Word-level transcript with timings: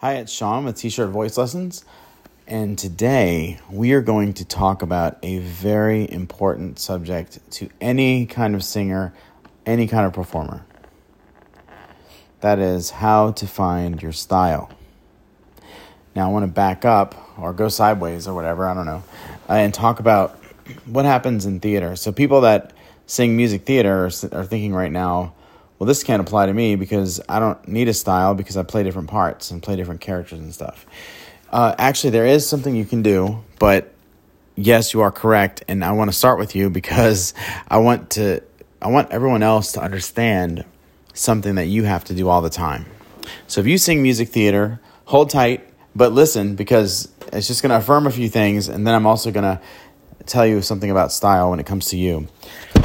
Hi, 0.00 0.14
it's 0.18 0.30
Sean 0.30 0.64
with 0.64 0.76
T 0.76 0.90
shirt 0.90 1.10
voice 1.10 1.36
lessons. 1.36 1.84
And 2.46 2.78
today 2.78 3.58
we 3.68 3.92
are 3.94 4.00
going 4.00 4.32
to 4.34 4.44
talk 4.44 4.80
about 4.80 5.18
a 5.24 5.40
very 5.40 6.08
important 6.08 6.78
subject 6.78 7.40
to 7.54 7.68
any 7.80 8.24
kind 8.24 8.54
of 8.54 8.62
singer, 8.62 9.12
any 9.66 9.88
kind 9.88 10.06
of 10.06 10.12
performer. 10.12 10.64
That 12.42 12.60
is 12.60 12.90
how 12.90 13.32
to 13.32 13.46
find 13.48 14.00
your 14.00 14.12
style. 14.12 14.70
Now, 16.14 16.28
I 16.28 16.32
want 16.32 16.44
to 16.44 16.52
back 16.52 16.84
up 16.84 17.36
or 17.36 17.52
go 17.52 17.68
sideways 17.68 18.28
or 18.28 18.34
whatever, 18.34 18.68
I 18.68 18.74
don't 18.74 18.86
know, 18.86 19.02
uh, 19.50 19.54
and 19.54 19.74
talk 19.74 19.98
about 19.98 20.36
what 20.84 21.06
happens 21.06 21.44
in 21.44 21.58
theater. 21.58 21.96
So, 21.96 22.12
people 22.12 22.42
that 22.42 22.72
sing 23.06 23.36
music 23.36 23.66
theater 23.66 24.04
are, 24.04 24.10
are 24.30 24.44
thinking 24.44 24.72
right 24.72 24.92
now, 24.92 25.34
well, 25.78 25.86
this 25.86 26.02
can't 26.02 26.20
apply 26.20 26.46
to 26.46 26.52
me 26.52 26.74
because 26.74 27.20
I 27.28 27.38
don't 27.38 27.66
need 27.68 27.88
a 27.88 27.94
style 27.94 28.34
because 28.34 28.56
I 28.56 28.64
play 28.64 28.82
different 28.82 29.08
parts 29.08 29.50
and 29.50 29.62
play 29.62 29.76
different 29.76 30.00
characters 30.00 30.38
and 30.38 30.52
stuff. 30.52 30.86
Uh, 31.50 31.74
actually, 31.78 32.10
there 32.10 32.26
is 32.26 32.48
something 32.48 32.74
you 32.74 32.84
can 32.84 33.02
do, 33.02 33.42
but 33.58 33.92
yes, 34.56 34.92
you 34.92 35.00
are 35.02 35.12
correct, 35.12 35.62
and 35.68 35.84
I 35.84 35.92
want 35.92 36.10
to 36.10 36.16
start 36.16 36.38
with 36.38 36.56
you 36.56 36.68
because 36.68 37.32
I 37.68 37.78
want 37.78 38.10
to 38.10 38.42
I 38.80 38.88
want 38.88 39.10
everyone 39.10 39.42
else 39.42 39.72
to 39.72 39.80
understand 39.80 40.64
something 41.14 41.56
that 41.56 41.66
you 41.66 41.84
have 41.84 42.04
to 42.04 42.14
do 42.14 42.28
all 42.28 42.42
the 42.42 42.50
time. 42.50 42.86
So 43.46 43.60
if 43.60 43.66
you 43.66 43.76
sing 43.78 44.02
music 44.02 44.28
theater, 44.28 44.80
hold 45.04 45.30
tight, 45.30 45.68
but 45.96 46.12
listen 46.12 46.54
because 46.54 47.08
it's 47.32 47.46
just 47.46 47.62
going 47.62 47.70
to 47.70 47.76
affirm 47.76 48.06
a 48.06 48.10
few 48.10 48.28
things, 48.28 48.68
and 48.68 48.86
then 48.86 48.94
I'm 48.94 49.06
also 49.06 49.30
going 49.30 49.44
to 49.44 49.60
tell 50.26 50.46
you 50.46 50.62
something 50.62 50.90
about 50.90 51.12
style 51.12 51.50
when 51.50 51.60
it 51.60 51.66
comes 51.66 51.86
to 51.86 51.96
you. 51.96 52.28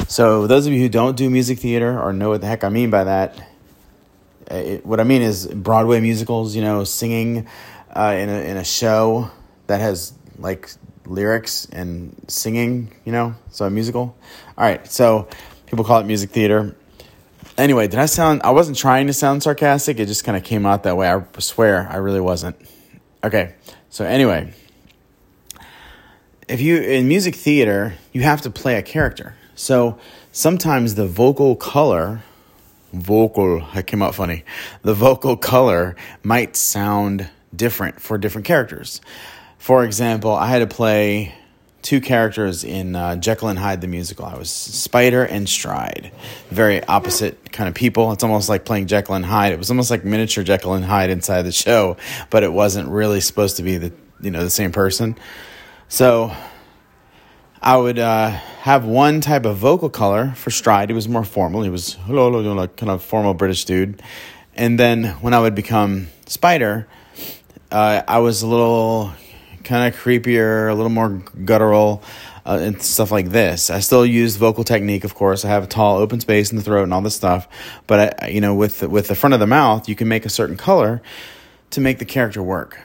So, 0.08 0.46
those 0.46 0.66
of 0.66 0.72
you 0.72 0.80
who 0.80 0.88
don't 0.88 1.16
do 1.16 1.28
music 1.30 1.58
theater 1.58 2.00
or 2.00 2.12
know 2.12 2.30
what 2.30 2.40
the 2.40 2.46
heck 2.46 2.62
I 2.62 2.68
mean 2.68 2.90
by 2.90 3.04
that, 3.04 3.48
it, 4.50 4.84
what 4.84 5.00
I 5.00 5.04
mean 5.04 5.22
is 5.22 5.46
Broadway 5.46 6.00
musicals, 6.00 6.54
you 6.54 6.62
know, 6.62 6.84
singing 6.84 7.48
uh, 7.94 8.14
in, 8.16 8.28
a, 8.28 8.40
in 8.42 8.56
a 8.56 8.64
show 8.64 9.30
that 9.66 9.80
has 9.80 10.12
like 10.38 10.70
lyrics 11.06 11.66
and 11.66 12.14
singing, 12.28 12.92
you 13.04 13.12
know, 13.12 13.34
so 13.50 13.64
a 13.64 13.70
musical. 13.70 14.16
All 14.58 14.64
right, 14.64 14.86
so 14.86 15.28
people 15.66 15.84
call 15.84 16.00
it 16.00 16.06
music 16.06 16.30
theater. 16.30 16.76
Anyway, 17.56 17.88
did 17.88 17.98
I 17.98 18.06
sound, 18.06 18.42
I 18.44 18.50
wasn't 18.50 18.76
trying 18.76 19.06
to 19.06 19.12
sound 19.12 19.42
sarcastic, 19.42 19.98
it 19.98 20.06
just 20.06 20.24
kind 20.24 20.36
of 20.36 20.44
came 20.44 20.66
out 20.66 20.82
that 20.82 20.96
way. 20.96 21.08
I 21.08 21.24
swear 21.38 21.88
I 21.90 21.96
really 21.96 22.20
wasn't. 22.20 22.56
Okay, 23.22 23.54
so 23.90 24.04
anyway 24.04 24.52
if 26.48 26.60
you 26.60 26.80
in 26.80 27.08
music 27.08 27.34
theater, 27.34 27.94
you 28.12 28.22
have 28.22 28.42
to 28.42 28.50
play 28.50 28.76
a 28.76 28.82
character. 28.82 29.34
So 29.54 29.98
sometimes 30.32 30.94
the 30.94 31.06
vocal 31.06 31.56
color, 31.56 32.22
vocal, 32.92 33.64
I 33.72 33.82
came 33.82 34.02
out 34.02 34.14
funny. 34.14 34.44
The 34.82 34.94
vocal 34.94 35.36
color 35.36 35.96
might 36.22 36.56
sound 36.56 37.28
different 37.54 38.00
for 38.00 38.18
different 38.18 38.46
characters. 38.46 39.00
For 39.58 39.84
example, 39.84 40.32
I 40.32 40.48
had 40.48 40.58
to 40.58 40.66
play 40.66 41.34
two 41.84 42.00
characters 42.00 42.64
in 42.64 42.96
uh, 42.96 43.14
Jekyll 43.16 43.48
and 43.48 43.58
Hyde 43.58 43.82
the 43.82 43.86
musical. 43.86 44.24
I 44.24 44.36
was 44.36 44.50
Spider 44.50 45.22
and 45.22 45.46
Stride, 45.48 46.10
very 46.50 46.82
opposite 46.84 47.52
kind 47.52 47.68
of 47.68 47.74
people. 47.74 48.10
It's 48.12 48.24
almost 48.24 48.48
like 48.48 48.64
playing 48.64 48.86
Jekyll 48.86 49.14
and 49.14 49.24
Hyde. 49.24 49.52
It 49.52 49.58
was 49.58 49.70
almost 49.70 49.90
like 49.90 50.04
miniature 50.04 50.42
Jekyll 50.42 50.74
and 50.74 50.84
Hyde 50.84 51.10
inside 51.10 51.42
the 51.42 51.52
show, 51.52 51.98
but 52.30 52.42
it 52.42 52.52
wasn't 52.52 52.88
really 52.88 53.20
supposed 53.20 53.58
to 53.58 53.62
be 53.62 53.76
the 53.76 53.92
you 54.20 54.30
know 54.30 54.42
the 54.42 54.50
same 54.50 54.72
person. 54.72 55.16
So 55.88 56.34
I 57.66 57.78
would 57.78 57.98
uh, 57.98 58.28
have 58.28 58.84
one 58.84 59.22
type 59.22 59.46
of 59.46 59.56
vocal 59.56 59.88
color 59.88 60.34
for 60.36 60.50
Stride. 60.50 60.90
He 60.90 60.94
was 60.94 61.08
more 61.08 61.24
formal. 61.24 61.62
He 61.62 61.70
was 61.70 61.96
kind 62.06 62.90
of 62.90 63.02
formal 63.02 63.32
British 63.32 63.64
dude. 63.64 64.02
And 64.54 64.78
then 64.78 65.04
when 65.22 65.32
I 65.32 65.40
would 65.40 65.54
become 65.54 66.08
Spider, 66.26 66.86
uh, 67.72 68.02
I 68.06 68.18
was 68.18 68.42
a 68.42 68.46
little 68.46 69.14
kind 69.64 69.88
of 69.88 69.98
creepier, 69.98 70.70
a 70.70 70.74
little 70.74 70.90
more 70.90 71.22
guttural, 71.46 72.02
uh, 72.44 72.58
and 72.60 72.82
stuff 72.82 73.10
like 73.10 73.30
this. 73.30 73.70
I 73.70 73.80
still 73.80 74.04
use 74.04 74.36
vocal 74.36 74.62
technique, 74.62 75.04
of 75.04 75.14
course. 75.14 75.46
I 75.46 75.48
have 75.48 75.64
a 75.64 75.66
tall 75.66 75.96
open 75.96 76.20
space 76.20 76.50
in 76.50 76.58
the 76.58 76.62
throat 76.62 76.82
and 76.82 76.92
all 76.92 77.00
this 77.00 77.16
stuff. 77.16 77.48
But 77.86 78.22
I, 78.24 78.28
you 78.28 78.42
know, 78.42 78.54
with 78.54 78.82
with 78.82 79.08
the 79.08 79.14
front 79.14 79.32
of 79.32 79.40
the 79.40 79.46
mouth, 79.46 79.88
you 79.88 79.96
can 79.96 80.06
make 80.06 80.26
a 80.26 80.30
certain 80.30 80.58
color 80.58 81.00
to 81.70 81.80
make 81.80 81.98
the 81.98 82.04
character 82.04 82.42
work. 82.42 82.78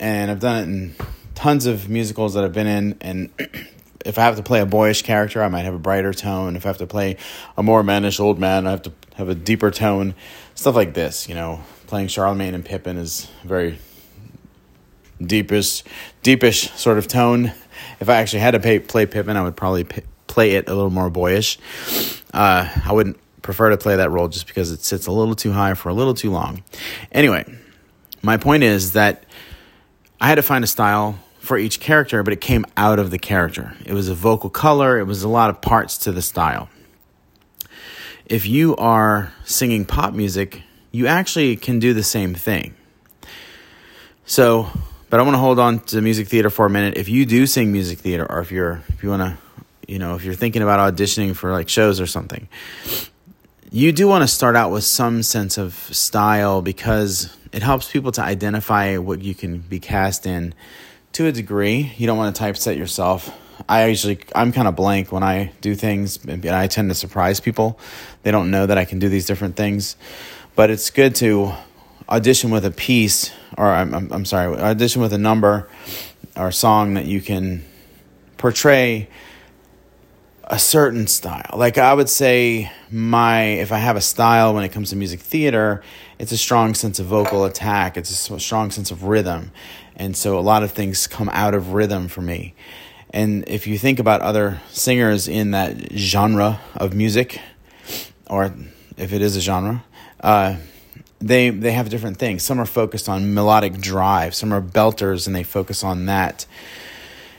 And 0.00 0.32
I've 0.32 0.40
done 0.40 0.56
it 0.56 0.62
in 0.62 0.94
tons 1.36 1.66
of 1.66 1.88
musicals 1.88 2.34
that 2.34 2.42
I've 2.42 2.52
been 2.52 2.66
in, 2.66 2.98
and 3.00 3.30
if 4.04 4.18
I 4.18 4.22
have 4.22 4.36
to 4.36 4.42
play 4.42 4.60
a 4.60 4.66
boyish 4.66 5.02
character, 5.02 5.42
I 5.42 5.48
might 5.48 5.64
have 5.64 5.74
a 5.74 5.78
brighter 5.78 6.12
tone. 6.12 6.56
If 6.56 6.64
I 6.64 6.68
have 6.68 6.78
to 6.78 6.86
play 6.86 7.16
a 7.56 7.62
more 7.62 7.82
mannish 7.82 8.20
old 8.20 8.38
man, 8.38 8.66
I 8.66 8.70
have 8.70 8.82
to 8.82 8.92
have 9.16 9.28
a 9.28 9.34
deeper 9.34 9.70
tone. 9.70 10.14
Stuff 10.54 10.74
like 10.74 10.94
this, 10.94 11.28
you 11.28 11.34
know. 11.34 11.60
Playing 11.86 12.08
Charlemagne 12.08 12.54
and 12.54 12.64
Pippin 12.64 12.96
is 12.96 13.28
very 13.44 13.78
deepish, 15.20 15.82
deepish 16.22 16.70
sort 16.72 16.98
of 16.98 17.08
tone. 17.08 17.52
If 17.98 18.08
I 18.08 18.16
actually 18.16 18.40
had 18.40 18.52
to 18.52 18.60
pay, 18.60 18.78
play 18.78 19.06
Pippin, 19.06 19.36
I 19.36 19.42
would 19.42 19.56
probably 19.56 19.84
p- 19.84 20.02
play 20.26 20.52
it 20.52 20.68
a 20.68 20.74
little 20.74 20.90
more 20.90 21.10
boyish. 21.10 21.58
Uh, 22.32 22.68
I 22.84 22.92
wouldn't 22.92 23.18
prefer 23.42 23.70
to 23.70 23.76
play 23.76 23.96
that 23.96 24.10
role 24.10 24.28
just 24.28 24.46
because 24.46 24.70
it 24.70 24.82
sits 24.84 25.06
a 25.06 25.12
little 25.12 25.34
too 25.34 25.52
high 25.52 25.74
for 25.74 25.88
a 25.88 25.94
little 25.94 26.14
too 26.14 26.30
long. 26.30 26.62
Anyway, 27.10 27.44
my 28.22 28.36
point 28.36 28.62
is 28.62 28.92
that 28.92 29.24
I 30.20 30.28
had 30.28 30.36
to 30.36 30.42
find 30.42 30.62
a 30.62 30.66
style 30.66 31.18
for 31.40 31.56
each 31.56 31.80
character, 31.80 32.22
but 32.22 32.32
it 32.32 32.40
came 32.40 32.64
out 32.76 32.98
of 32.98 33.10
the 33.10 33.18
character. 33.18 33.74
It 33.84 33.94
was 33.94 34.08
a 34.08 34.14
vocal 34.14 34.50
color, 34.50 34.98
it 34.98 35.04
was 35.04 35.22
a 35.22 35.28
lot 35.28 35.50
of 35.50 35.60
parts 35.60 35.98
to 35.98 36.12
the 36.12 36.22
style. 36.22 36.68
If 38.26 38.46
you 38.46 38.76
are 38.76 39.32
singing 39.44 39.84
pop 39.84 40.14
music, 40.14 40.62
you 40.92 41.06
actually 41.06 41.56
can 41.56 41.78
do 41.78 41.94
the 41.94 42.02
same 42.02 42.34
thing. 42.34 42.74
So, 44.24 44.68
but 45.08 45.18
I 45.18 45.24
want 45.24 45.34
to 45.34 45.38
hold 45.38 45.58
on 45.58 45.80
to 45.86 46.00
music 46.00 46.28
theater 46.28 46.50
for 46.50 46.66
a 46.66 46.70
minute. 46.70 46.96
If 46.96 47.08
you 47.08 47.26
do 47.26 47.46
sing 47.46 47.72
music 47.72 47.98
theater, 47.98 48.30
or 48.30 48.40
if 48.40 48.52
you're 48.52 48.82
if 48.90 49.02
you 49.02 49.08
want 49.08 49.22
to, 49.22 49.38
you 49.88 49.98
know, 49.98 50.14
if 50.14 50.24
you're 50.24 50.34
thinking 50.34 50.62
about 50.62 50.94
auditioning 50.94 51.34
for 51.34 51.50
like 51.50 51.68
shows 51.68 52.00
or 52.00 52.06
something, 52.06 52.48
you 53.72 53.90
do 53.90 54.06
want 54.06 54.22
to 54.22 54.28
start 54.28 54.54
out 54.54 54.70
with 54.70 54.84
some 54.84 55.24
sense 55.24 55.58
of 55.58 55.74
style 55.74 56.62
because 56.62 57.36
it 57.50 57.62
helps 57.62 57.90
people 57.90 58.12
to 58.12 58.22
identify 58.22 58.98
what 58.98 59.22
you 59.22 59.34
can 59.34 59.58
be 59.58 59.80
cast 59.80 60.26
in 60.26 60.54
to 61.12 61.26
a 61.26 61.32
degree. 61.32 61.92
You 61.96 62.06
don't 62.06 62.18
want 62.18 62.34
to 62.34 62.38
typeset 62.38 62.76
yourself. 62.76 63.30
I 63.68 63.86
usually 63.86 64.18
I'm 64.34 64.52
kind 64.52 64.68
of 64.68 64.76
blank 64.76 65.12
when 65.12 65.22
I 65.22 65.52
do 65.60 65.74
things, 65.74 66.24
and 66.24 66.44
I 66.46 66.66
tend 66.66 66.90
to 66.90 66.94
surprise 66.94 67.40
people. 67.40 67.78
They 68.22 68.30
don't 68.30 68.50
know 68.50 68.66
that 68.66 68.78
I 68.78 68.84
can 68.84 68.98
do 68.98 69.08
these 69.08 69.26
different 69.26 69.56
things, 69.56 69.96
but 70.56 70.70
it's 70.70 70.90
good 70.90 71.14
to 71.16 71.52
audition 72.08 72.50
with 72.50 72.64
a 72.64 72.70
piece, 72.70 73.32
or 73.58 73.66
I'm 73.66 73.94
I'm, 73.94 74.12
I'm 74.12 74.24
sorry, 74.24 74.56
audition 74.56 75.02
with 75.02 75.12
a 75.12 75.18
number 75.18 75.68
or 76.36 76.50
song 76.52 76.94
that 76.94 77.06
you 77.06 77.20
can 77.20 77.64
portray 78.38 79.08
a 80.50 80.58
certain 80.58 81.06
style. 81.06 81.54
Like 81.54 81.78
I 81.78 81.94
would 81.94 82.08
say 82.08 82.72
my 82.90 83.42
if 83.44 83.70
I 83.70 83.78
have 83.78 83.94
a 83.94 84.00
style 84.00 84.52
when 84.52 84.64
it 84.64 84.70
comes 84.70 84.90
to 84.90 84.96
music 84.96 85.20
theater, 85.20 85.80
it's 86.18 86.32
a 86.32 86.36
strong 86.36 86.74
sense 86.74 86.98
of 86.98 87.06
vocal 87.06 87.44
attack, 87.44 87.96
it's 87.96 88.28
a 88.28 88.40
strong 88.40 88.72
sense 88.72 88.90
of 88.90 89.04
rhythm. 89.04 89.52
And 89.94 90.16
so 90.16 90.38
a 90.38 90.40
lot 90.40 90.64
of 90.64 90.72
things 90.72 91.06
come 91.06 91.28
out 91.28 91.54
of 91.54 91.72
rhythm 91.72 92.08
for 92.08 92.20
me. 92.20 92.54
And 93.10 93.44
if 93.48 93.68
you 93.68 93.78
think 93.78 94.00
about 94.00 94.22
other 94.22 94.60
singers 94.70 95.28
in 95.28 95.52
that 95.52 95.92
genre 95.92 96.60
of 96.74 96.94
music, 96.94 97.40
or 98.28 98.52
if 98.96 99.12
it 99.12 99.22
is 99.22 99.36
a 99.36 99.40
genre, 99.40 99.84
uh, 100.18 100.56
they 101.20 101.50
they 101.50 101.72
have 101.72 101.90
different 101.90 102.16
things. 102.16 102.42
Some 102.42 102.58
are 102.58 102.66
focused 102.66 103.08
on 103.08 103.34
melodic 103.34 103.80
drive, 103.80 104.34
some 104.34 104.52
are 104.52 104.60
belters 104.60 105.28
and 105.28 105.36
they 105.36 105.44
focus 105.44 105.84
on 105.84 106.06
that. 106.06 106.44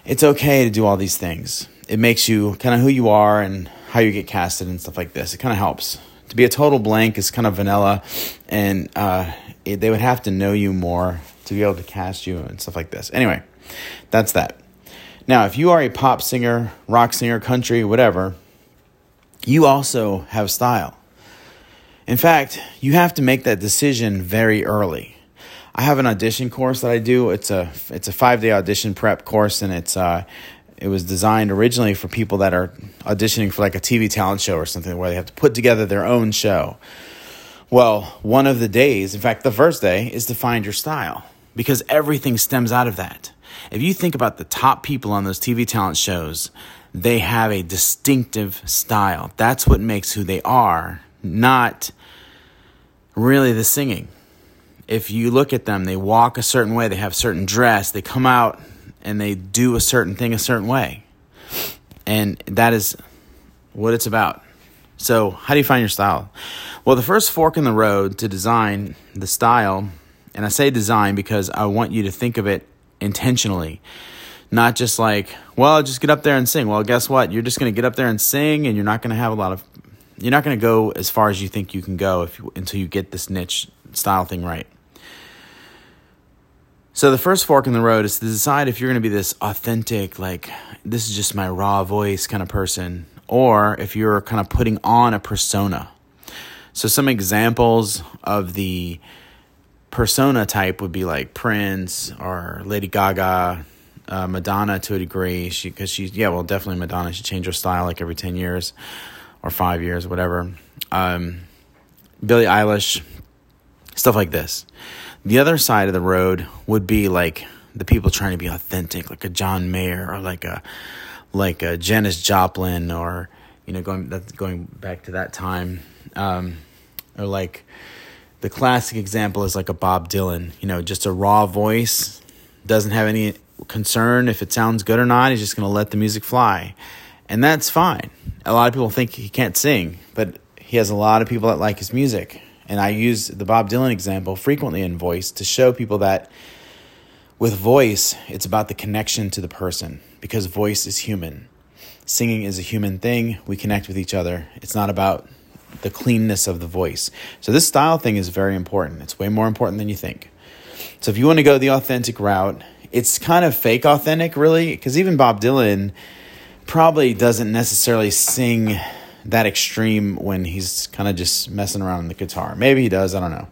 It's 0.06 0.24
okay 0.24 0.64
to 0.64 0.70
do 0.70 0.86
all 0.86 0.96
these 0.96 1.18
things 1.18 1.68
it 1.92 2.00
makes 2.00 2.30
you 2.30 2.56
kind 2.56 2.74
of 2.74 2.80
who 2.80 2.88
you 2.88 3.10
are 3.10 3.42
and 3.42 3.68
how 3.90 4.00
you 4.00 4.14
get 4.14 4.26
casted 4.26 4.70
and 4.70 4.80
stuff 4.80 4.96
like 4.96 5.12
this. 5.12 5.34
It 5.34 5.40
kind 5.40 5.52
of 5.52 5.58
helps. 5.58 6.00
To 6.30 6.38
be 6.38 6.46
a 6.46 6.50
total 6.50 6.80
blank 6.80 7.18
is 7.18 7.32
kind 7.32 7.46
of 7.46 7.56
vanilla, 7.56 8.02
and 8.48 8.90
uh, 8.96 9.30
it, 9.66 9.82
they 9.82 9.90
would 9.90 10.00
have 10.00 10.22
to 10.22 10.32
know 10.32 10.54
you 10.54 10.72
more 10.72 11.20
to 11.46 11.54
be 11.54 11.64
able 11.64 11.76
to 11.76 11.84
cast 11.84 12.26
you 12.26 12.38
and 12.38 12.62
stuff 12.62 12.78
like 12.78 12.92
this. 12.92 13.12
Anyway, 13.14 13.44
that's 14.10 14.32
that. 14.32 14.58
Now, 15.28 15.46
if 15.46 15.58
you 15.58 15.70
are 15.72 15.82
a 15.82 15.90
pop 15.90 16.22
singer, 16.22 16.72
rock 16.88 17.12
singer, 17.12 17.42
country, 17.42 17.84
whatever, 17.84 18.36
you 19.46 19.66
also 19.66 20.20
have 20.30 20.50
style. 20.50 20.98
In 22.08 22.16
fact, 22.16 22.58
you 22.80 22.94
have 22.94 23.14
to 23.16 23.22
make 23.22 23.44
that 23.44 23.60
decision 23.60 24.22
very 24.22 24.64
early. 24.64 25.18
I 25.76 25.82
have 25.84 26.00
an 26.00 26.06
audition 26.06 26.50
course 26.50 26.82
that 26.82 26.92
I 26.92 27.00
do. 27.00 27.30
It's 27.30 27.52
a 27.52 27.70
it's 27.90 28.08
a 28.08 28.14
five 28.14 28.42
day 28.42 28.52
audition 28.52 28.94
prep 28.94 29.26
course, 29.26 29.62
and 29.62 29.74
it's 29.74 29.96
uh, 29.96 30.26
it 30.82 30.88
was 30.88 31.04
designed 31.04 31.52
originally 31.52 31.94
for 31.94 32.08
people 32.08 32.40
that 32.40 32.54
are 32.54 32.74
auditioning 33.02 33.54
for 33.54 33.62
like 33.62 33.76
a 33.76 33.80
TV 33.80 34.10
talent 34.10 34.42
show 34.42 34.58
or 34.58 34.66
something 34.66 34.98
where 34.98 35.10
they 35.10 35.16
have 35.16 35.28
to 35.28 35.34
put 35.34 35.54
together 35.54 35.86
their 35.86 36.06
own 36.06 36.32
show. 36.32 36.78
Well, 37.70 38.20
one 38.24 38.48
of 38.48 38.60
the 38.60 38.68
days, 38.68 39.14
in 39.14 39.22
fact, 39.22 39.44
the 39.44 39.52
first 39.52 39.82
day, 39.82 40.08
is 40.08 40.26
to 40.26 40.36
find 40.36 40.66
your 40.66 40.74
style 40.74 41.24
because 41.56 41.84
everything 41.88 42.38
stems 42.38 42.72
out 42.72 42.88
of 42.88 42.96
that. 42.96 43.32
If 43.70 43.82
you 43.82 43.94
think 43.94 44.16
about 44.16 44.38
the 44.38 44.44
top 44.44 44.82
people 44.82 45.12
on 45.12 45.24
those 45.24 45.40
TV 45.40 45.68
talent 45.68 45.98
shows, 45.98 46.50
they 46.94 47.20
have 47.20 47.52
a 47.52 47.62
distinctive 47.62 48.62
style. 48.66 49.32
That's 49.38 49.68
what 49.68 49.80
makes 49.80 50.14
who 50.14 50.24
they 50.24 50.42
are, 50.42 51.02
not 51.22 51.92
really 53.16 53.54
the 53.54 53.64
singing 53.64 54.08
if 54.92 55.10
you 55.10 55.32
look 55.32 55.54
at 55.54 55.64
them, 55.64 55.86
they 55.86 55.96
walk 55.96 56.38
a 56.38 56.44
certain 56.44 56.74
way, 56.74 56.90
they 56.90 56.98
have 56.98 57.16
certain 57.16 57.46
dress, 57.46 57.92
they 57.92 58.02
come 58.02 58.26
out 58.26 58.60
and 59.04 59.20
they 59.20 59.36
do 59.36 59.76
a 59.76 59.80
certain 59.80 60.16
thing 60.16 60.34
a 60.34 60.40
certain 60.40 60.68
way. 60.68 61.04
And 62.06 62.38
that 62.48 62.74
is 62.74 62.96
what 63.74 63.94
it's 63.94 64.06
about. 64.06 64.44
So, 64.98 65.32
how 65.32 65.56
do 65.56 65.60
you 65.60 65.64
find 65.64 65.82
your 65.82 65.90
style? 65.90 66.32
Well, 66.86 66.96
the 66.96 67.02
first 67.02 67.32
fork 67.32 67.58
in 67.58 67.64
the 67.64 67.72
road 67.72 68.20
to 68.20 68.28
design 68.28 68.96
the 69.16 69.28
style, 69.28 69.90
and 70.36 70.46
I 70.46 70.50
say 70.50 70.70
design 70.70 71.16
because 71.16 71.50
I 71.50 71.66
want 71.66 71.92
you 71.92 72.04
to 72.04 72.12
think 72.12 72.38
of 72.38 72.46
it 72.46 72.68
intentionally, 73.00 73.82
not 74.52 74.76
just 74.76 75.00
like, 75.00 75.30
well, 75.56 75.82
just 75.82 76.02
get 76.02 76.10
up 76.10 76.24
there 76.24 76.38
and 76.38 76.48
sing. 76.48 76.68
Well, 76.68 76.84
guess 76.84 77.10
what? 77.10 77.32
You're 77.32 77.42
just 77.42 77.60
going 77.60 77.74
to 77.74 77.76
get 77.76 77.86
up 77.86 77.96
there 77.96 78.08
and 78.08 78.22
sing, 78.22 78.68
and 78.68 78.76
you're 78.76 78.86
not 78.86 79.02
going 79.02 79.10
to 79.10 79.16
have 79.16 79.32
a 79.32 79.36
lot 79.36 79.52
of, 79.52 79.64
you're 80.18 80.32
not 80.32 80.44
going 80.44 80.58
to 80.58 80.62
go 80.62 80.92
as 80.92 81.10
far 81.10 81.30
as 81.30 81.42
you 81.42 81.48
think 81.48 81.74
you 81.74 81.82
can 81.82 81.98
go 81.98 82.24
if 82.24 82.40
until 82.56 82.80
you 82.80 82.88
get 82.88 83.12
this 83.12 83.30
niche 83.30 83.70
style 83.94 84.26
thing 84.26 84.44
right. 84.44 84.68
So 86.94 87.10
the 87.10 87.18
first 87.18 87.46
fork 87.46 87.68
in 87.68 87.74
the 87.74 87.82
road 87.82 88.04
is 88.04 88.20
to 88.20 88.26
decide 88.26 88.68
if 88.68 88.82
you're 88.82 88.90
going 88.90 89.02
to 89.02 89.10
be 89.10 89.14
this 89.14 89.34
authentic, 89.42 90.20
like 90.20 90.50
this 90.84 91.10
is 91.10 91.16
just 91.16 91.34
my 91.34 91.48
raw 91.48 91.86
voice 91.86 92.28
kind 92.28 92.44
of 92.44 92.50
person, 92.50 93.06
or 93.30 93.80
if 93.80 93.96
you're 93.96 94.22
kind 94.22 94.42
of 94.42 94.50
putting 94.50 94.78
on 94.84 95.14
a 95.14 95.20
persona. 95.20 95.90
So 96.74 96.90
some 96.90 97.08
examples 97.08 98.04
of 98.26 98.54
the 98.56 99.00
persona 99.90 100.46
type 100.46 100.82
would 100.82 100.92
be 100.92 101.06
like 101.06 101.34
Prince 101.34 102.12
or 102.20 102.62
Lady 102.66 102.88
Gaga, 102.88 103.66
uh, 104.10 104.28
Madonna 104.28 104.80
to 104.80 104.96
a 104.96 105.00
degree. 105.00 105.50
She 105.50 105.70
because 105.70 105.90
she 105.90 106.06
yeah 106.08 106.28
well 106.28 106.44
definitely 106.44 106.80
Madonna. 106.80 107.14
She 107.14 107.24
changed 107.24 107.46
her 107.46 107.54
style 107.54 107.86
like 107.86 108.02
every 108.02 108.16
ten 108.16 108.36
years 108.36 108.74
or 109.42 109.50
five 109.50 109.82
years 109.82 110.06
whatever. 110.06 110.52
Um, 110.92 111.42
Billie 112.24 112.46
Eilish, 112.46 113.02
stuff 113.96 114.16
like 114.16 114.32
this. 114.32 114.66
The 115.24 115.40
other 115.40 115.58
side 115.58 115.88
of 115.88 115.94
the 115.94 116.02
road 116.02 116.48
would 116.66 116.88
be 116.88 117.08
like 117.08 117.46
the 117.76 117.86
people 117.86 118.10
trying 118.10 118.32
to 118.32 118.38
be 118.38 118.48
authentic, 118.48 119.10
like 119.10 119.24
a 119.24 119.30
John 119.30 119.72
Mayer 119.72 120.12
or 120.12 120.20
like 120.20 120.44
a 120.44 120.64
like 121.34 121.62
a 121.62 121.78
Janis 121.78 122.22
Joplin 122.22 122.92
or 122.92 123.30
you 123.66 123.74
know 123.74 123.82
going 123.82 124.10
that's 124.10 124.32
going 124.32 124.64
back 124.64 125.04
to 125.04 125.12
that 125.12 125.32
time, 125.32 125.82
um, 126.16 126.58
or 127.18 127.26
like 127.26 127.64
the 128.42 128.50
classic 128.50 128.98
example 128.98 129.44
is 129.44 129.56
like 129.56 129.70
a 129.70 129.74
Bob 129.74 130.10
Dylan. 130.10 130.52
You 130.60 130.68
know, 130.68 130.82
just 130.82 131.06
a 131.06 131.12
raw 131.12 131.46
voice, 131.46 132.22
doesn't 132.66 132.92
have 132.92 133.08
any 133.08 133.36
concern 133.68 134.28
if 134.28 134.42
it 134.42 134.52
sounds 134.52 134.82
good 134.82 134.98
or 134.98 135.06
not. 135.06 135.32
He's 135.32 135.40
just 135.40 135.56
going 135.56 135.68
to 135.68 135.74
let 135.74 135.92
the 135.92 135.98
music 135.98 136.24
fly, 136.24 136.74
and 137.30 137.44
that's 137.44 137.70
fine. 137.70 138.10
A 138.44 138.54
lot 138.54 138.68
of 138.68 138.74
people 138.74 138.90
think 138.90 139.12
he 139.12 139.30
can't 139.30 139.56
sing, 139.56 140.00
but 140.16 140.38
he 140.60 140.78
has 140.78 140.90
a 140.90 140.96
lot 140.96 141.22
of 141.22 141.30
people 141.30 141.50
that 141.50 141.60
like 141.60 141.78
his 141.78 141.94
music 141.94 142.42
and 142.68 142.80
I 142.80 142.90
use 142.90 143.28
the 143.28 143.46
Bob 143.46 143.70
Dylan 143.70 143.92
example 143.92 144.36
frequently 144.36 144.82
in 144.82 144.98
voice 144.98 145.32
to 145.32 145.44
show 145.44 145.74
people 145.74 145.98
that 146.00 146.30
with 147.40 147.56
voice, 147.56 148.16
it's 148.28 148.46
about 148.46 148.68
the 148.68 148.76
connection 148.76 149.32
to 149.32 149.42
the 149.42 149.48
person 149.48 150.00
because 150.20 150.46
voice 150.46 150.86
is 150.86 151.00
human. 151.00 151.48
Singing 152.06 152.44
is 152.44 152.60
a 152.60 152.62
human 152.62 153.00
thing. 153.00 153.40
We 153.48 153.58
connect 153.58 153.88
with 153.88 153.98
each 153.98 154.14
other. 154.14 154.48
It's 154.58 154.76
not 154.76 154.92
about 154.92 155.28
the 155.82 155.90
cleanness 155.90 156.48
of 156.48 156.60
the 156.60 156.68
voice. 156.68 157.10
So, 157.40 157.52
this 157.52 157.68
style 157.68 157.98
thing 157.98 158.18
is 158.18 158.30
very 158.30 158.56
important. 158.56 159.02
It's 159.02 159.18
way 159.18 159.30
more 159.30 159.48
important 159.48 159.80
than 159.80 159.90
you 159.90 159.96
think. 159.96 160.30
So, 161.00 161.10
if 161.10 161.18
you 161.18 161.26
want 161.26 161.40
to 161.40 161.44
go 161.44 161.58
the 161.58 161.72
authentic 161.72 162.20
route, 162.20 162.62
it's 162.92 163.18
kind 163.18 163.44
of 163.44 163.56
fake 163.56 163.86
authentic, 163.86 164.36
really, 164.36 164.76
because 164.76 164.98
even 164.98 165.18
Bob 165.18 165.42
Dylan 165.42 165.94
probably 166.68 167.14
doesn't 167.14 167.52
necessarily 167.52 168.12
sing 168.12 168.78
that 169.26 169.46
extreme 169.46 170.16
when 170.16 170.46
he's 170.46 170.88
kind 170.88 171.08
of 171.08 171.16
just 171.16 171.50
messing 171.50 171.82
around 171.82 172.00
on 172.00 172.08
the 172.08 172.14
guitar. 172.14 172.56
Maybe 172.56 172.82
he 172.82 172.90
does, 172.90 173.16
I 173.16 173.20
don't 173.20 173.32
know. 173.32 173.48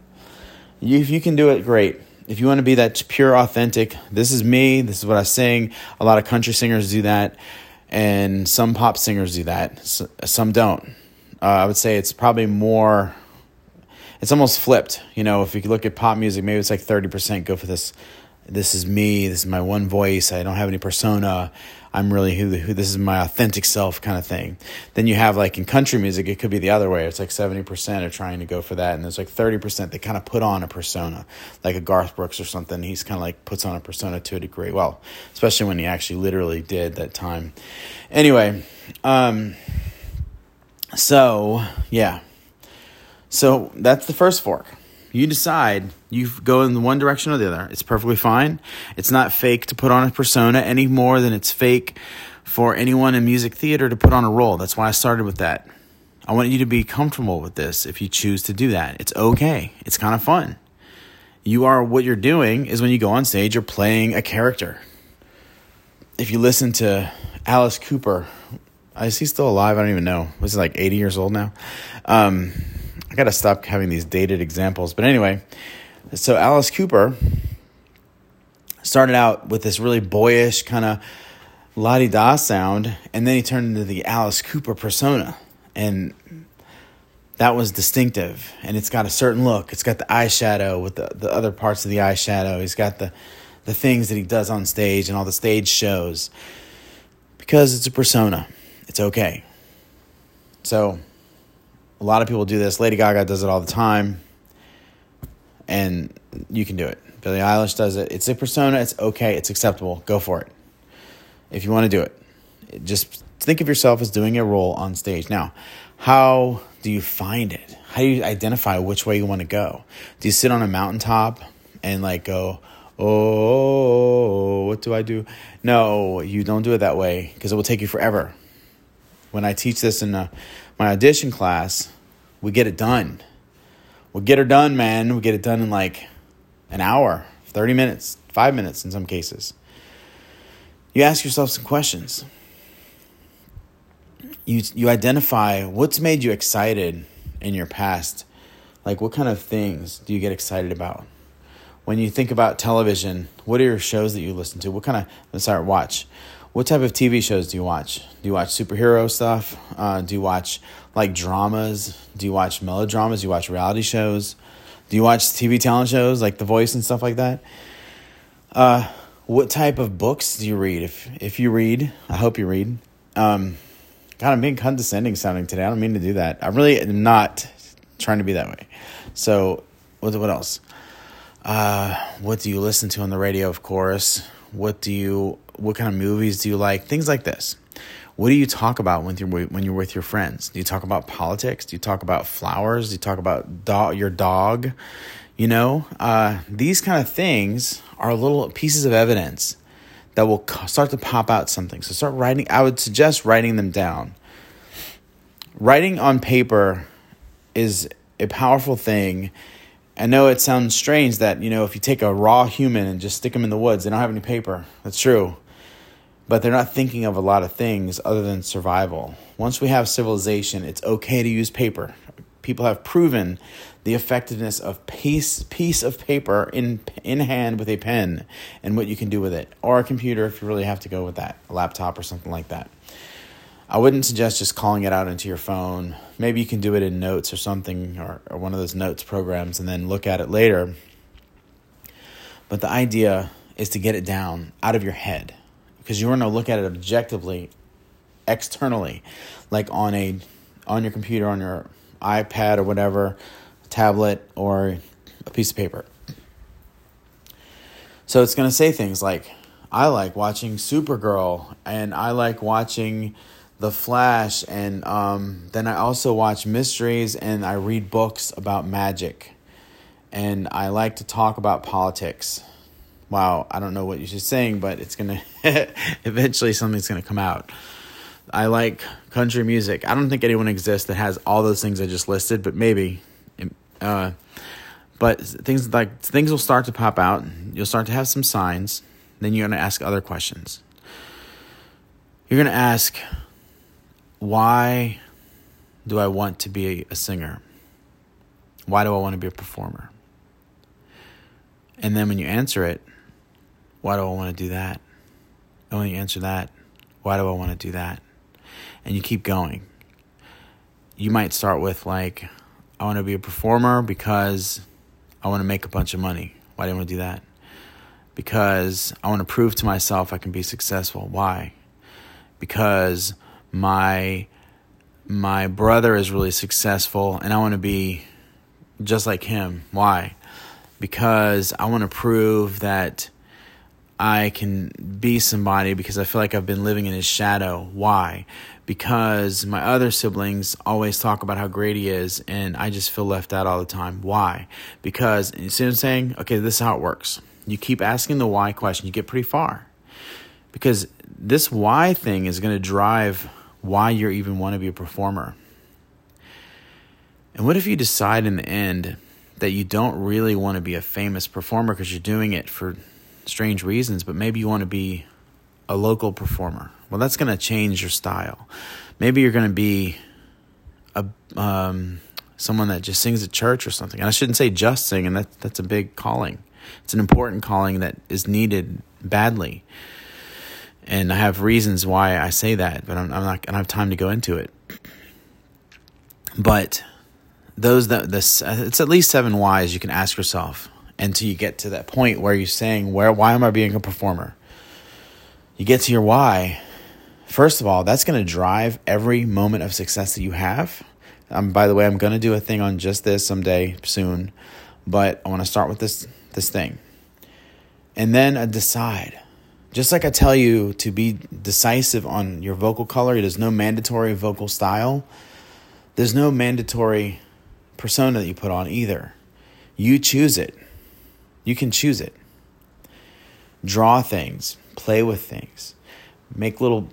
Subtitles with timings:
[0.82, 2.00] If you can do it, great.
[2.28, 5.24] If you want to be that pure, authentic, this is me, this is what I
[5.24, 5.74] sing.
[6.00, 7.36] A lot of country singers do that,
[7.90, 10.84] and some pop singers do that, some don't.
[11.42, 13.16] Uh, I would say it's probably more,
[14.22, 15.02] it's almost flipped.
[15.16, 17.94] You know, if you look at pop music, maybe it's like 30% go for this
[18.54, 21.52] this is me, this is my one voice, I don't have any persona,
[21.92, 24.58] I'm really who, who this is my authentic self kind of thing.
[24.94, 27.06] Then you have like in country music, it could be the other way.
[27.08, 28.96] It's like 70% are trying to go for that.
[28.96, 31.26] And there's like 30% that kind of put on a persona,
[31.64, 32.84] like a Garth Brooks or something.
[32.84, 34.72] He's kind of like puts on a persona to a degree.
[34.72, 35.02] Well,
[35.34, 37.54] especially when he actually literally did that time.
[38.12, 38.64] Anyway,
[39.04, 39.56] um,
[40.96, 42.20] so yeah.
[43.30, 44.66] So that's the first fork.
[45.12, 47.68] You decide you go in one direction or the other.
[47.72, 48.60] It's perfectly fine.
[48.96, 51.98] It's not fake to put on a persona any more than it's fake
[52.44, 54.58] for anyone in music theater to put on a role.
[54.58, 55.68] That's why I started with that.
[56.28, 58.98] I want you to be comfortable with this if you choose to do that.
[59.00, 59.74] It's okay.
[59.86, 60.58] It's kind of fun.
[61.44, 64.80] You are what you're doing is when you go on stage, you're playing a character.
[66.18, 67.12] If you listen to
[67.46, 68.28] Alice Cooper,
[69.02, 69.78] is he still alive?
[69.78, 70.28] I don't even know.
[70.40, 71.54] Was he like 80 years old now?
[72.06, 72.52] Um,
[73.12, 74.94] I got to stop having these dated examples.
[74.94, 75.42] But anyway,
[76.14, 77.16] so Alice Cooper
[78.84, 81.04] started out with this really boyish kind of
[81.76, 85.36] la di da sound, and then he turned into the Alice Cooper persona.
[85.76, 86.14] And
[87.38, 88.52] that was distinctive.
[88.62, 89.72] And it's got a certain look.
[89.72, 92.60] It's got the eyeshadow with the, the other parts of the eyeshadow.
[92.60, 93.12] He's got the,
[93.66, 96.30] the things that he does on stage and all the stage shows.
[97.38, 98.48] Because it's a persona.
[98.88, 99.44] It's okay.
[100.64, 101.00] So
[102.00, 102.80] a lot of people do this.
[102.80, 104.22] Lady Gaga does it all the time.
[105.68, 106.18] And
[106.50, 106.98] you can do it.
[107.22, 108.12] Billie Eilish does it.
[108.12, 108.80] It's a persona.
[108.80, 109.36] It's okay.
[109.36, 110.02] It's acceptable.
[110.06, 110.48] Go for it.
[111.52, 114.96] If you want to do it, just think of yourself as doing a role on
[114.96, 115.30] stage.
[115.30, 115.54] Now,
[115.98, 117.78] how do you find it?
[117.90, 119.84] How do you identify which way you want to go?
[120.20, 121.42] Do you sit on a mountaintop
[121.84, 122.60] and like go,
[122.98, 125.26] oh, what do I do?
[125.64, 128.34] No, you don't do it that way because it will take you forever.
[129.32, 130.32] When I teach this in a
[130.80, 131.92] my audition class,
[132.42, 133.22] we get it done.
[134.14, 135.14] We'll get her done, man.
[135.14, 136.08] We get it done in like
[136.72, 139.54] an hour, 30 minutes, five minutes in some cases.
[140.94, 142.24] You ask yourself some questions.
[144.46, 147.06] You, you identify what's made you excited
[147.42, 148.26] in your past.
[148.86, 151.06] Like, what kind of things do you get excited about?
[151.86, 154.72] When you think about television, what are your shows that you listen to?
[154.72, 156.08] What kind of, start, watch.
[156.52, 158.00] What type of TV shows do you watch?
[158.22, 159.56] Do you watch superhero stuff?
[159.78, 160.62] Uh, do you watch
[160.96, 161.96] like dramas?
[162.18, 163.22] Do you watch melodramas?
[163.22, 164.36] Do you watch reality shows?
[164.90, 167.44] Do you watch TV talent shows like The Voice and stuff like that?
[168.52, 168.88] Uh,
[169.28, 170.82] what type of books do you read?
[170.82, 172.80] If if you read, I hope you read.
[173.16, 173.58] Um,
[174.18, 175.64] God, I'm being condescending sounding today.
[175.64, 176.40] I don't mean to do that.
[176.42, 177.48] I really am not
[178.00, 178.68] trying to be that way.
[179.14, 179.64] So,
[180.00, 180.62] what what else?
[181.46, 183.50] Uh, what do you listen to on the radio?
[183.50, 184.28] Of course.
[184.52, 185.38] What do you?
[185.60, 186.86] What kind of movies do you like?
[186.86, 187.58] Things like this.
[188.16, 190.50] What do you talk about when you're when you're with your friends?
[190.50, 191.66] Do you talk about politics?
[191.66, 192.90] Do you talk about flowers?
[192.90, 194.72] Do you talk about dog, your dog?
[195.38, 199.56] You know, uh, these kind of things are little pieces of evidence
[200.16, 201.82] that will start to pop out something.
[201.82, 202.46] So start writing.
[202.50, 204.16] I would suggest writing them down.
[205.58, 206.86] Writing on paper
[207.56, 207.88] is
[208.20, 209.32] a powerful thing.
[209.98, 213.00] I know it sounds strange that, you know, if you take a raw human and
[213.00, 214.66] just stick them in the woods, they don't have any paper.
[214.84, 215.38] That's true.
[216.30, 219.16] But they're not thinking of a lot of things other than survival.
[219.38, 221.96] Once we have civilization, it's okay to use paper.
[222.44, 223.40] People have proven
[223.84, 228.26] the effectiveness of piece piece of paper in in hand with a pen
[228.62, 230.90] and what you can do with it or a computer if you really have to
[230.90, 232.70] go with that a laptop or something like that
[233.70, 236.84] i wouldn't suggest just calling it out into your phone maybe you can do it
[236.84, 240.22] in notes or something or, or one of those notes programs and then look at
[240.22, 240.76] it later
[242.50, 245.34] but the idea is to get it down out of your head
[245.90, 247.50] because you want to look at it objectively
[248.28, 249.02] externally
[249.50, 250.16] like on a
[250.68, 251.66] on your computer on your
[252.00, 253.18] ipad or whatever
[253.70, 254.78] tablet, or
[255.26, 255.86] a piece of paper.
[258.06, 259.32] So it's going to say things like,
[259.72, 263.16] I like watching Supergirl, and I like watching
[263.60, 269.34] The Flash, and um, then I also watch mysteries and I read books about magic.
[270.12, 272.44] And I like to talk about politics.
[273.10, 275.68] Wow, I don't know what you're just saying, but it's going to
[276.04, 277.52] eventually something's going to come out.
[278.32, 279.88] I like country music.
[279.88, 283.02] I don't think anyone exists that has all those things I just listed, but maybe
[283.82, 284.12] uh,
[284.98, 287.24] but things like things will start to pop out.
[287.54, 288.84] You'll start to have some signs.
[289.22, 290.62] Then you're going to ask other questions.
[292.30, 292.98] You're going to ask,
[294.20, 295.00] why
[295.88, 297.42] do I want to be a singer?
[298.66, 299.90] Why do I want to be a performer?
[301.80, 302.82] And then when you answer it,
[303.82, 304.82] why do I want to do that?
[305.70, 306.50] And when you answer that,
[307.04, 308.02] why do I want to do that?
[308.86, 309.62] And you keep going.
[310.98, 312.28] You might start with, like,
[312.80, 314.62] I want to be a performer because
[315.22, 316.36] I want to make a bunch of money.
[316.56, 317.24] Why do I want to do that?
[318.16, 321.08] Because I want to prove to myself I can be successful.
[321.10, 321.54] Why?
[322.40, 323.14] Because
[323.52, 324.28] my
[325.06, 328.04] my brother is really successful and I want to be
[328.84, 329.64] just like him.
[329.72, 330.16] Why?
[330.80, 333.10] Because I want to prove that
[334.00, 337.70] I can be somebody because I feel like I've been living in his shadow.
[337.74, 338.26] Why?
[338.66, 343.06] Because my other siblings always talk about how great he is, and I just feel
[343.06, 344.02] left out all the time.
[344.02, 344.48] Why?
[344.82, 346.16] Because, you see what I'm saying?
[346.20, 347.20] Okay, this is how it works.
[347.46, 349.68] You keep asking the why question, you get pretty far.
[350.54, 353.30] Because this why thing is going to drive
[353.62, 355.36] why you even want to be a performer.
[357.36, 358.98] And what if you decide in the end
[359.40, 362.78] that you don't really want to be a famous performer because you're doing it for
[363.30, 365.06] strange reasons, but maybe you want to be
[365.68, 366.72] a local performer.
[366.90, 368.48] Well, that's going to change your style.
[369.00, 369.98] Maybe you're going to be
[370.96, 371.06] a
[371.38, 372.02] um,
[372.38, 374.00] someone that just sings at church or something.
[374.00, 376.44] And I shouldn't say just sing, and that that's a big calling.
[376.84, 379.64] It's an important calling that is needed badly.
[380.88, 383.46] And I have reasons why I say that, but I'm, I'm not.
[383.48, 384.52] I don't have time to go into it.
[386.38, 386.84] But
[387.58, 391.58] those that this it's at least seven whys you can ask yourself until you get
[391.60, 393.12] to that point where you're saying, "Where?
[393.12, 394.36] Why am I being a performer?"
[395.58, 396.62] You get to your why.
[397.26, 400.84] First of all, that's going to drive every moment of success that you have.
[401.30, 404.32] Um, by the way, I'm going to do a thing on just this someday soon,
[404.88, 406.78] but I want to start with this this thing,
[407.96, 409.20] and then uh, decide.
[409.72, 414.14] Just like I tell you to be decisive on your vocal color, there's no mandatory
[414.14, 415.06] vocal style.
[415.96, 417.20] There's no mandatory
[417.78, 419.14] persona that you put on either.
[419.76, 420.58] You choose it.
[421.50, 422.14] You can choose it.
[423.66, 425.74] Draw things, play with things,
[426.36, 426.90] make little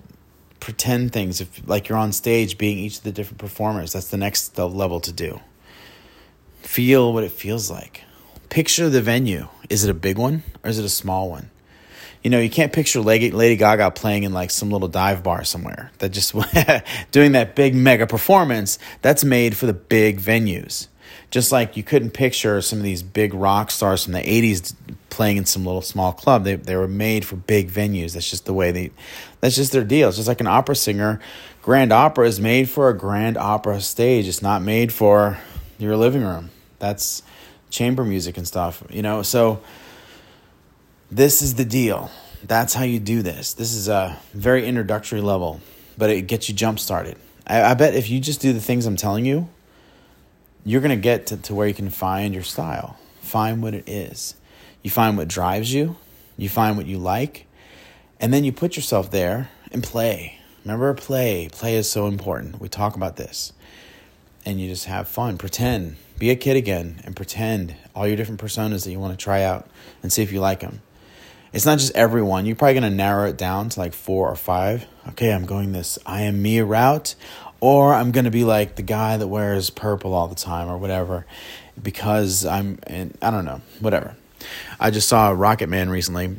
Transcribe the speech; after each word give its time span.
pretend 0.59 1.13
things 1.13 1.39
if 1.39 1.61
like 1.69 1.87
you're 1.87 1.97
on 1.99 2.11
stage 2.11 2.57
being 2.57 2.79
each 2.79 2.97
of 2.97 3.03
the 3.03 3.11
different 3.11 3.37
performers. 3.37 3.93
That's 3.93 4.07
the 4.07 4.17
next 4.17 4.57
level 4.57 4.99
to 5.01 5.11
do. 5.11 5.41
Feel 6.63 7.13
what 7.13 7.23
it 7.23 7.31
feels 7.31 7.69
like. 7.69 8.01
Picture 8.49 8.89
the 8.89 8.99
venue. 8.99 9.47
Is 9.69 9.83
it 9.83 9.91
a 9.91 9.93
big 9.93 10.17
one 10.17 10.41
or 10.63 10.71
is 10.71 10.79
it 10.79 10.85
a 10.85 10.89
small 10.89 11.29
one? 11.29 11.51
You 12.23 12.31
know, 12.31 12.39
you 12.39 12.49
can't 12.49 12.73
picture 12.73 12.99
Lady 12.99 13.55
Gaga 13.57 13.91
playing 13.91 14.23
in 14.23 14.33
like 14.33 14.49
some 14.49 14.71
little 14.71 14.87
dive 14.87 15.21
bar 15.21 15.43
somewhere. 15.43 15.91
That 15.99 16.09
just 16.09 16.33
doing 17.11 17.33
that 17.33 17.55
big 17.55 17.75
mega 17.75 18.07
performance. 18.07 18.79
That's 19.03 19.23
made 19.23 19.55
for 19.55 19.67
the 19.67 19.73
big 19.73 20.19
venues. 20.19 20.87
Just 21.29 21.51
like 21.51 21.75
you 21.75 21.83
couldn't 21.83 22.11
picture 22.11 22.61
some 22.61 22.79
of 22.79 22.83
these 22.83 23.03
big 23.03 23.33
rock 23.33 23.69
stars 23.69 24.05
from 24.05 24.13
the 24.13 24.21
80s 24.21 24.73
playing 25.09 25.37
in 25.37 25.45
some 25.45 25.65
little 25.65 25.81
small 25.81 26.13
club. 26.13 26.43
They, 26.43 26.55
they 26.55 26.75
were 26.75 26.87
made 26.87 27.25
for 27.25 27.35
big 27.35 27.69
venues. 27.69 28.13
That's 28.13 28.29
just 28.29 28.45
the 28.45 28.53
way 28.53 28.71
they, 28.71 28.91
that's 29.41 29.55
just 29.55 29.71
their 29.71 29.83
deal. 29.83 30.07
It's 30.07 30.17
just 30.17 30.27
like 30.27 30.39
an 30.39 30.47
opera 30.47 30.75
singer. 30.75 31.19
Grand 31.61 31.91
opera 31.91 32.27
is 32.27 32.39
made 32.39 32.69
for 32.69 32.89
a 32.89 32.97
grand 32.97 33.37
opera 33.37 33.81
stage. 33.81 34.27
It's 34.27 34.41
not 34.41 34.61
made 34.61 34.93
for 34.93 35.37
your 35.77 35.97
living 35.97 36.23
room. 36.23 36.49
That's 36.79 37.23
chamber 37.69 38.05
music 38.05 38.37
and 38.37 38.47
stuff, 38.47 38.83
you 38.89 39.01
know? 39.01 39.21
So 39.21 39.61
this 41.11 41.41
is 41.41 41.55
the 41.55 41.65
deal. 41.65 42.11
That's 42.43 42.73
how 42.73 42.83
you 42.83 42.99
do 42.99 43.21
this. 43.21 43.53
This 43.53 43.73
is 43.73 43.87
a 43.87 44.17
very 44.33 44.65
introductory 44.65 45.21
level, 45.21 45.59
but 45.97 46.09
it 46.09 46.27
gets 46.27 46.47
you 46.47 46.55
jump 46.55 46.79
started. 46.79 47.17
I, 47.45 47.63
I 47.63 47.73
bet 47.73 47.95
if 47.95 48.09
you 48.09 48.19
just 48.19 48.39
do 48.41 48.53
the 48.53 48.61
things 48.61 48.85
I'm 48.85 48.95
telling 48.95 49.25
you, 49.25 49.49
you're 50.67 50.81
going 50.81 50.89
to 50.89 51.01
get 51.01 51.27
to 51.27 51.55
where 51.55 51.65
you 51.65 51.73
can 51.73 51.89
find 51.89 52.33
your 52.33 52.43
style. 52.43 52.99
find 53.21 53.63
what 53.63 53.73
it 53.73 53.87
is. 53.87 54.35
You 54.83 54.89
find 54.89 55.17
what 55.17 55.29
drives 55.29 55.73
you, 55.73 55.95
you 56.37 56.49
find 56.49 56.75
what 56.75 56.85
you 56.85 56.97
like, 56.97 57.47
and 58.19 58.33
then 58.33 58.43
you 58.43 58.51
put 58.51 58.75
yourself 58.75 59.09
there 59.09 59.49
and 59.71 59.81
play. 59.81 60.39
Remember, 60.65 60.93
play. 60.93 61.47
Play 61.49 61.75
is 61.75 61.89
so 61.89 62.07
important. 62.07 62.59
We 62.59 62.67
talk 62.67 62.97
about 62.97 63.15
this. 63.15 63.53
And 64.45 64.59
you 64.59 64.67
just 64.67 64.85
have 64.85 65.07
fun. 65.07 65.37
Pretend. 65.37 65.95
Be 66.19 66.31
a 66.31 66.35
kid 66.35 66.57
again 66.57 66.99
and 67.05 67.15
pretend 67.15 67.75
all 67.95 68.05
your 68.05 68.17
different 68.17 68.41
personas 68.41 68.83
that 68.83 68.91
you 68.91 68.99
want 68.99 69.17
to 69.17 69.23
try 69.23 69.43
out 69.43 69.69
and 70.03 70.11
see 70.11 70.23
if 70.23 70.33
you 70.33 70.41
like 70.41 70.59
them. 70.59 70.81
It's 71.53 71.65
not 71.65 71.79
just 71.79 71.95
everyone. 71.95 72.45
You're 72.45 72.57
probably 72.57 72.73
going 72.73 72.91
to 72.91 72.95
narrow 72.95 73.29
it 73.29 73.37
down 73.37 73.69
to 73.69 73.79
like 73.79 73.93
four 73.93 74.29
or 74.29 74.35
five. 74.35 74.85
Okay, 75.09 75.31
I'm 75.31 75.45
going 75.45 75.71
this 75.71 75.97
I 76.05 76.23
am 76.23 76.41
me 76.41 76.59
route, 76.59 77.15
or 77.59 77.93
I'm 77.93 78.11
going 78.11 78.25
to 78.25 78.31
be 78.31 78.43
like 78.43 78.75
the 78.75 78.83
guy 78.83 79.17
that 79.17 79.27
wears 79.27 79.69
purple 79.69 80.13
all 80.13 80.27
the 80.27 80.35
time 80.35 80.69
or 80.69 80.77
whatever 80.77 81.25
because 81.81 82.45
I'm, 82.45 82.79
and 82.83 83.17
I 83.21 83.31
don't 83.31 83.45
know, 83.45 83.61
whatever. 83.79 84.15
I 84.79 84.91
just 84.91 85.07
saw 85.07 85.31
Rocketman 85.31 85.89
recently. 85.89 86.35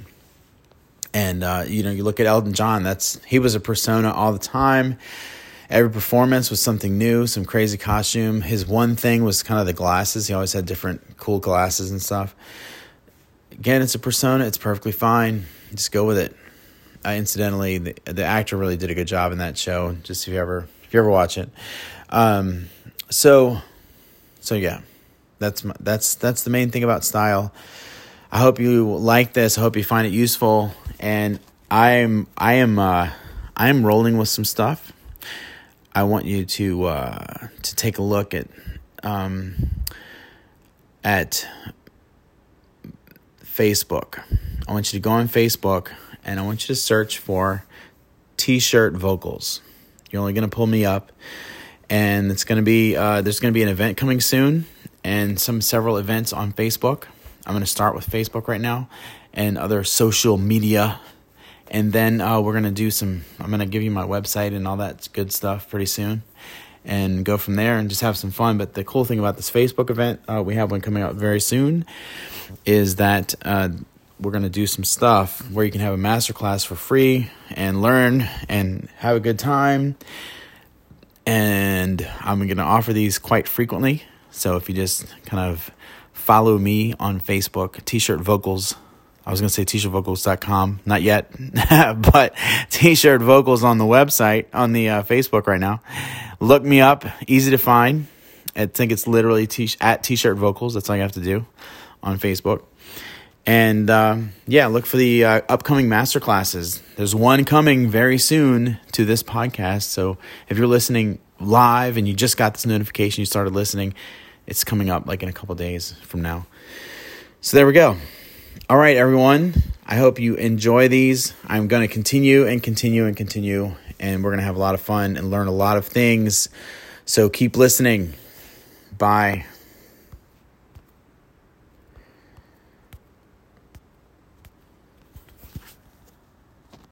And 1.15 1.43
uh, 1.43 1.65
you 1.67 1.83
know, 1.83 1.91
you 1.91 2.05
look 2.05 2.21
at 2.21 2.27
Elton 2.27 2.53
John. 2.53 2.83
That's 2.83 3.23
he 3.25 3.39
was 3.39 3.55
a 3.55 3.61
persona 3.61 4.13
all 4.13 4.33
the 4.33 4.39
time. 4.39 4.99
Every 5.71 5.91
performance 5.91 6.51
was 6.51 6.61
something 6.61 6.97
new, 6.97 7.27
some 7.27 7.45
crazy 7.45 7.77
costume. 7.77 8.41
His 8.41 8.67
one 8.67 8.97
thing 8.97 9.25
was 9.25 9.43
kind 9.43 9.61
of 9.61 9.67
the 9.67 9.73
glasses. 9.73 10.27
He 10.27 10.35
always 10.35 10.53
had 10.53 10.65
different 10.65 11.17
cool 11.17 11.41
glasses 11.41 11.91
and 11.91 12.01
stuff. 12.01 12.35
Again, 13.53 13.83
it's 13.83 13.95
a 13.95 13.99
persona. 13.99 14.47
It's 14.47 14.59
perfectly 14.59 14.93
fine. 14.93 15.47
Just 15.71 15.93
go 15.93 16.05
with 16.05 16.19
it. 16.19 16.37
Uh, 17.05 17.11
incidentally, 17.11 17.79
the, 17.79 17.95
the 18.05 18.25
actor 18.25 18.57
really 18.57 18.77
did 18.77 18.91
a 18.91 18.95
good 18.95 19.09
job 19.09 19.33
in 19.33 19.39
that 19.39 19.59
show. 19.59 19.97
Just 20.03 20.27
if 20.27 20.33
you 20.33 20.41
ever 20.41 20.69
if 20.89 20.95
you 20.95 21.01
ever 21.01 21.11
watch 21.11 21.37
it. 21.37 21.51
Um, 22.09 22.71
so, 23.11 23.59
so 24.41 24.55
yeah, 24.55 24.81
that's 25.39 25.63
my, 25.63 25.75
that's 25.81 26.15
that's 26.15 26.45
the 26.45 26.51
main 26.51 26.71
thing 26.71 26.83
about 26.83 27.05
style. 27.05 27.53
I 28.33 28.39
hope 28.39 28.59
you 28.59 28.97
like 28.97 29.35
this. 29.35 29.59
I 29.59 29.61
hope 29.61 29.77
you 29.77 29.85
find 29.85 30.07
it 30.07 30.13
useful. 30.13 30.73
And 30.99 31.41
I'm 31.71 32.27
I 32.39 32.55
am 32.55 32.79
uh, 32.79 33.11
I 33.55 33.69
am 33.69 33.85
rolling 33.85 34.17
with 34.17 34.31
some 34.31 34.47
stuff. 34.47 34.93
I 35.95 36.05
want 36.05 36.25
you 36.25 36.47
to 36.47 36.85
uh, 36.85 37.49
to 37.63 37.77
take 37.77 37.99
a 37.99 38.03
look 38.03 38.33
at 38.33 38.47
um, 39.03 39.55
at 41.05 41.47
Facebook. 43.45 44.23
I 44.67 44.73
want 44.73 44.91
you 44.93 44.99
to 44.99 45.03
go 45.03 45.11
on 45.11 45.29
Facebook 45.29 45.91
and 46.25 46.41
I 46.41 46.43
want 46.45 46.63
you 46.63 46.75
to 46.75 46.81
search 46.81 47.19
for 47.19 47.65
T-shirt 48.37 48.95
vocals. 48.95 49.61
You're 50.11 50.21
only 50.21 50.33
going 50.33 50.49
to 50.49 50.55
pull 50.55 50.67
me 50.67 50.85
up, 50.85 51.13
and 51.91 52.31
it's 52.31 52.45
going 52.45 52.57
to 52.57 52.63
be 52.63 52.97
uh, 52.97 53.21
there's 53.21 53.41
going 53.41 53.53
to 53.53 53.59
be 53.59 53.63
an 53.63 53.69
event 53.69 53.97
coming 53.97 54.21
soon, 54.21 54.67
and 55.05 55.39
some 55.39 55.61
several 55.61 55.99
events 55.99 56.33
on 56.33 56.53
Facebook. 56.53 57.05
I'm 57.47 57.53
going 57.53 57.61
to 57.61 57.67
start 57.67 57.95
with 57.95 58.09
Facebook 58.09 58.49
right 58.49 58.61
now, 58.61 58.89
and 59.33 59.59
other 59.59 59.85
social 59.85 60.39
media, 60.39 61.01
and 61.71 61.93
then 61.93 62.21
uh, 62.21 62.41
we're 62.41 62.53
going 62.53 62.65
to 62.65 62.71
do 62.71 62.91
some. 62.91 63.25
I'm 63.39 63.49
going 63.49 63.61
to 63.61 63.67
give 63.67 63.83
you 63.83 63.91
my 63.91 64.05
website 64.05 64.55
and 64.55 64.67
all 64.67 64.79
that 64.79 65.09
good 65.13 65.33
stuff 65.33 65.69
pretty 65.69 65.87
soon, 65.87 66.23
and 66.85 67.25
go 67.25 67.37
from 67.37 67.57
there 67.57 67.79
and 67.79 67.89
just 67.89 68.01
have 68.01 68.17
some 68.17 68.31
fun. 68.31 68.57
But 68.59 68.75
the 68.75 68.85
cool 68.85 69.05
thing 69.05 69.19
about 69.19 69.37
this 69.37 69.51
Facebook 69.51 69.91
event, 69.91 70.21
uh, 70.27 70.43
we 70.43 70.55
have 70.55 70.71
one 70.71 70.81
coming 70.81 71.03
out 71.03 71.17
very 71.17 71.41
soon, 71.41 71.85
is 72.65 72.97
that 72.97 73.35
uh, 73.45 73.69
we're 74.21 74.33
going 74.33 74.43
to 74.43 74.51
do 74.51 74.67
some 74.67 74.85
stuff 74.85 75.49
where 75.51 75.65
you 75.65 75.71
can 75.71 75.81
have 75.81 75.95
a 75.95 75.99
masterclass 75.99 76.67
for 76.67 76.75
free 76.75 77.31
and 77.51 77.81
learn 77.81 78.29
and 78.49 78.89
have 78.97 79.17
a 79.17 79.21
good 79.21 79.39
time. 79.39 79.97
And 81.27 82.09
I'm 82.21 82.39
going 82.39 82.57
to 82.57 82.63
offer 82.63 82.93
these 82.93 83.19
quite 83.19 83.47
frequently. 83.47 84.03
So 84.31 84.57
if 84.57 84.69
you 84.69 84.75
just 84.75 85.07
kind 85.27 85.53
of 85.53 85.71
follow 86.13 86.59
me 86.59 86.95
on 86.99 87.21
Facebook, 87.21 87.85
T 87.85 87.99
shirt 87.99 88.21
vocals. 88.21 88.75
I 89.27 89.31
was 89.31 89.41
going 89.41 89.49
to 89.49 89.55
say 89.55 89.67
t-shirtvocals.com, 89.67 90.81
not 90.87 91.03
yet, 91.03 91.31
but 92.13 92.35
t-shirt 92.71 93.21
vocals 93.21 93.63
on 93.63 93.77
the 93.77 93.85
website, 93.85 94.47
on 94.55 94.73
the 94.73 94.89
uh, 94.89 95.03
Facebook 95.03 95.47
right 95.47 95.61
now. 95.61 95.83
Look 96.41 96.63
me 96.63 96.81
up, 96.81 97.05
easy 97.27 97.51
to 97.51 97.59
find. 97.59 98.07
I 98.57 98.65
think 98.65 98.91
it's 98.91 99.07
literally 99.07 99.47
t- 99.47 99.69
at 99.83 100.03
t-shirt 100.03 100.39
vocals. 100.39 100.73
That's 100.73 100.89
all 100.89 100.97
you 100.97 101.03
have 101.03 101.13
to 101.13 101.21
do 101.21 101.45
on 102.03 102.19
Facebook. 102.19 102.63
And 103.49 103.89
uh, 103.89 104.19
yeah, 104.47 104.67
look 104.67 104.85
for 104.85 104.99
the 104.99 105.25
uh, 105.25 105.41
upcoming 105.49 105.89
master 105.89 106.21
classes. 106.21 106.83
There's 106.97 107.15
one 107.15 107.47
coming 107.47 107.89
very 107.89 108.19
soon 108.19 108.77
to 108.93 109.07
this 109.07 109.23
podcast. 109.23 109.85
So 109.85 110.19
if 110.51 110.59
you're 110.59 110.67
listening 110.67 111.19
live 111.41 111.97
and 111.97 112.07
you 112.07 112.13
just 112.13 112.37
got 112.37 112.53
this 112.53 112.67
notification, 112.67 113.23
you 113.23 113.25
started 113.25 113.55
listening, 113.55 113.95
it's 114.47 114.65
coming 114.65 114.91
up 114.91 115.07
like 115.07 115.23
in 115.23 115.31
a 115.31 115.33
couple 115.33 115.55
days 115.55 115.93
from 116.03 116.21
now. 116.21 116.47
So 117.41 117.57
there 117.57 117.67
we 117.67 117.73
go. 117.73 117.97
All 118.69 118.77
right, 118.77 118.99
everyone. 118.99 119.55
I 119.87 119.97
hope 119.97 120.19
you 120.19 120.35
enjoy 120.35 120.89
these. 120.89 121.33
I'm 121.47 121.69
going 121.69 121.89
to 121.89 121.91
continue 121.91 122.47
and 122.47 122.63
continue 122.63 123.07
and 123.07 123.17
continue, 123.17 123.77
and 123.99 124.23
we're 124.23 124.29
going 124.29 124.41
to 124.41 124.45
have 124.45 124.57
a 124.57 124.61
lot 124.61 124.75
of 124.75 124.83
fun 124.83 125.17
and 125.17 125.31
learn 125.31 125.47
a 125.47 125.53
lot 125.53 125.79
of 125.79 125.87
things. 125.87 126.51
So 127.07 127.31
keep 127.31 127.57
listening. 127.57 128.13
Bye. 128.99 129.47